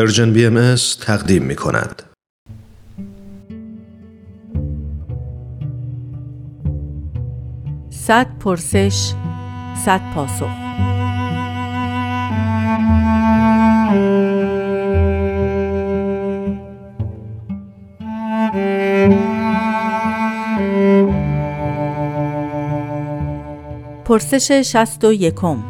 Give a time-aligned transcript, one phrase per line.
[0.00, 2.02] پرژن بی ام تقدیم می کند.
[7.90, 9.12] صد پرسش
[9.84, 10.48] صد پاسخ
[24.04, 25.69] پرسش شست و یکم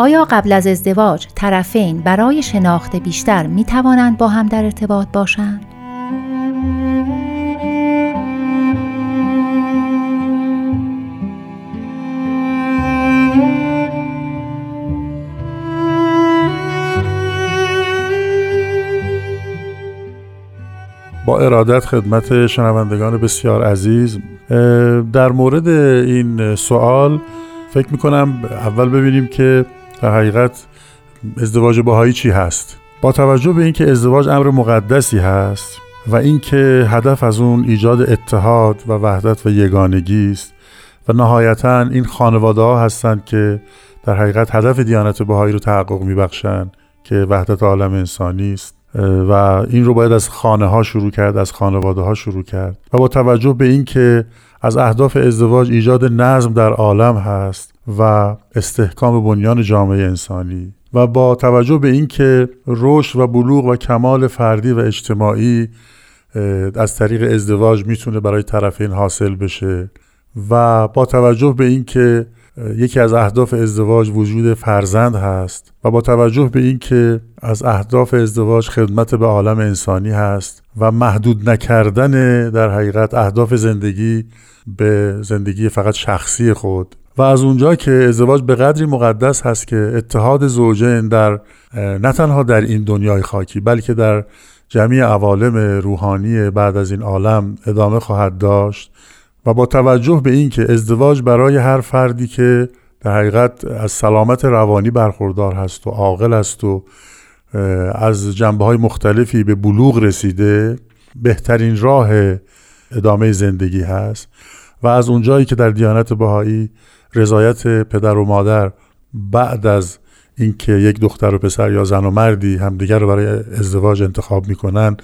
[0.00, 5.64] آیا قبل از ازدواج طرفین برای شناخت بیشتر می توانند با هم در ارتباط باشند؟
[21.26, 24.18] با ارادت خدمت شنوندگان بسیار عزیز
[25.12, 27.20] در مورد این سوال
[27.70, 29.64] فکر می‌کنم اول ببینیم که
[30.02, 30.66] در حقیقت
[31.42, 37.22] ازدواج باهایی چی هست؟ با توجه به اینکه ازدواج امر مقدسی هست و اینکه هدف
[37.22, 40.54] از اون ایجاد اتحاد و وحدت و یگانگی است
[41.08, 43.60] و نهایتا این خانواده ها هستند که
[44.04, 48.77] در حقیقت هدف دیانت بهایی رو تحقق میبخشند که وحدت عالم انسانی است.
[49.28, 49.32] و
[49.70, 52.78] این رو باید از خانه ها شروع کرد از خانواده ها شروع کرد.
[52.92, 54.24] و با توجه به اینکه
[54.62, 58.02] از اهداف ازدواج ایجاد نظم در عالم هست و
[58.54, 64.72] استحکام بنیان جامعه انسانی و با توجه به اینکه رشد و بلوغ و کمال فردی
[64.72, 65.68] و اجتماعی
[66.74, 69.90] از طریق ازدواج می‌تونه برای طرفین حاصل بشه
[70.50, 72.26] و با توجه به اینکه
[72.76, 78.68] یکی از اهداف ازدواج وجود فرزند هست و با توجه به اینکه از اهداف ازدواج
[78.68, 82.10] خدمت به عالم انسانی هست و محدود نکردن
[82.50, 84.24] در حقیقت اهداف زندگی
[84.76, 89.92] به زندگی فقط شخصی خود و از اونجا که ازدواج به قدری مقدس هست که
[89.96, 91.40] اتحاد زوجین در
[91.74, 94.24] نه تنها در این دنیای خاکی بلکه در
[94.68, 98.92] جمعی عوالم روحانی بعد از این عالم ادامه خواهد داشت.
[99.48, 102.68] و با توجه به اینکه ازدواج برای هر فردی که
[103.00, 106.84] در حقیقت از سلامت روانی برخوردار هست و عاقل است و
[107.94, 110.78] از جنبه های مختلفی به بلوغ رسیده
[111.22, 112.08] بهترین راه
[112.90, 114.28] ادامه زندگی هست
[114.82, 116.70] و از اونجایی که در دیانت بهایی
[117.14, 118.72] رضایت پدر و مادر
[119.14, 119.98] بعد از
[120.38, 123.26] اینکه یک دختر و پسر یا زن و مردی همدیگر رو برای
[123.58, 124.96] ازدواج انتخاب می‌کنن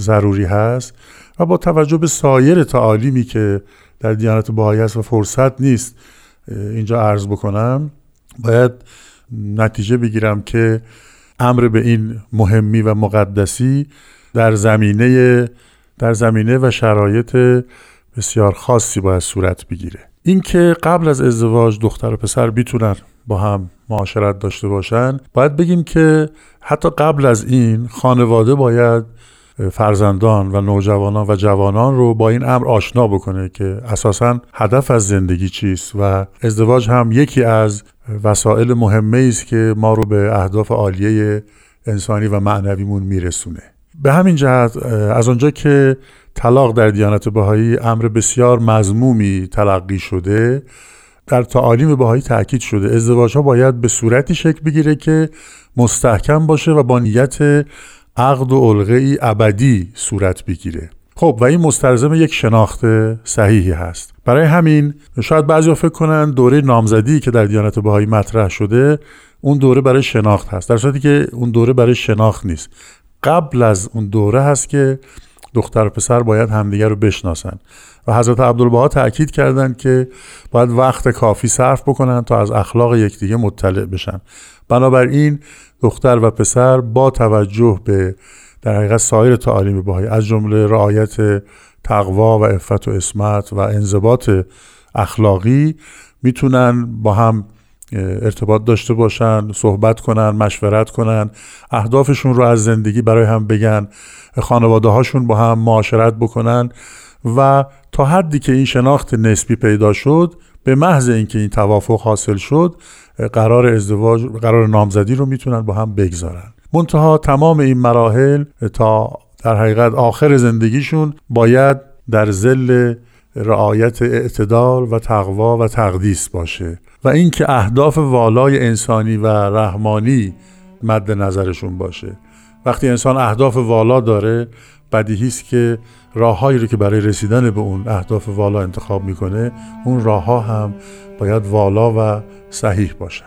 [0.00, 0.94] ضروری هست
[1.40, 3.62] و با توجه به سایر تعالیمی که
[4.00, 5.96] در دیانت بهایی هست و فرصت نیست
[6.48, 7.90] اینجا عرض بکنم
[8.38, 8.72] باید
[9.56, 10.82] نتیجه بگیرم که
[11.40, 13.86] امر به این مهمی و مقدسی
[14.34, 15.48] در زمینه
[15.98, 17.36] در زمینه و شرایط
[18.16, 20.00] بسیار خاصی باید صورت بگیره.
[20.22, 25.20] اینکه قبل از ازدواج دختر و پسر بیتونن با هم معاشرت داشته باشن.
[25.34, 26.28] باید بگیم که
[26.60, 29.04] حتی قبل از این خانواده باید
[29.72, 35.08] فرزندان و نوجوانان و جوانان رو با این امر آشنا بکنه که اساسا هدف از
[35.08, 37.82] زندگی چیست و ازدواج هم یکی از
[38.24, 41.44] وسایل مهمه است که ما رو به اهداف عالیه
[41.86, 43.62] انسانی و معنویمون میرسونه.
[44.02, 45.96] به همین جهت از آنجا که
[46.34, 50.62] طلاق در دیانت بهایی امر بسیار مزمومی تلقی شده
[51.26, 52.94] در تعالیم بهایی تاکید شده.
[52.94, 55.30] ازدواج ها باید به صورتی شکل بگیره که
[55.76, 57.38] مستحکم باشه و با نیت
[58.16, 60.90] عقد و ای ابدی صورت بگیره.
[61.16, 62.80] خب و این مستلزم یک شناخت
[63.24, 64.14] صحیحی هست.
[64.24, 68.98] برای همین شاید بعضی فکر کنن دوره نامزدی که در دیانت بهایی مطرح شده
[69.40, 70.68] اون دوره برای شناخت هست.
[70.68, 72.68] در صورتی که اون دوره برای شناخت نیست.
[73.22, 74.98] قبل از اون دوره هست که
[75.56, 77.58] دختر و پسر باید همدیگر رو بشناسن
[78.06, 80.08] و حضرت عبدالبها تاکید کردند که
[80.50, 84.20] باید وقت کافی صرف بکنن تا از اخلاق یکدیگه مطلع بشن.
[84.68, 85.40] بنابراین
[85.82, 88.14] دختر و پسر با توجه به
[88.62, 91.42] در حقیقت سایر تعالیم بهایی از جمله رعایت
[91.84, 94.30] تقوا و عفت و اسمت و انضباط
[94.94, 95.76] اخلاقی
[96.22, 97.44] می‌تونن با هم
[97.92, 101.30] ارتباط داشته باشن صحبت کنن مشورت کنن
[101.70, 103.88] اهدافشون رو از زندگی برای هم بگن
[104.40, 106.68] خانواده هاشون با هم معاشرت بکنن
[107.36, 110.34] و تا حدی که این شناخت نسبی پیدا شد
[110.64, 112.76] به محض اینکه این توافق حاصل شد
[113.32, 116.52] قرار ازدواج قرار نامزدی رو می‌تونن با هم بگذارن.
[116.72, 121.76] منتها تمام این مراحل تا در حقیقت آخر زندگیشون باید
[122.10, 122.94] در زل
[123.36, 130.34] رعایت اعتدال و تقوا و تقدیس باشه و اینکه اهداف والای انسانی و رحمانی
[130.82, 132.16] مد نظرشون باشه.
[132.66, 134.48] وقتی انسان اهداف والا داره
[134.92, 135.78] بدیهی است که
[136.14, 139.52] راههایی رو که برای رسیدن به اون اهداف والا انتخاب می‌کنه
[139.84, 140.74] اون راه ها هم
[141.18, 143.26] باید والا و صحیح باشن.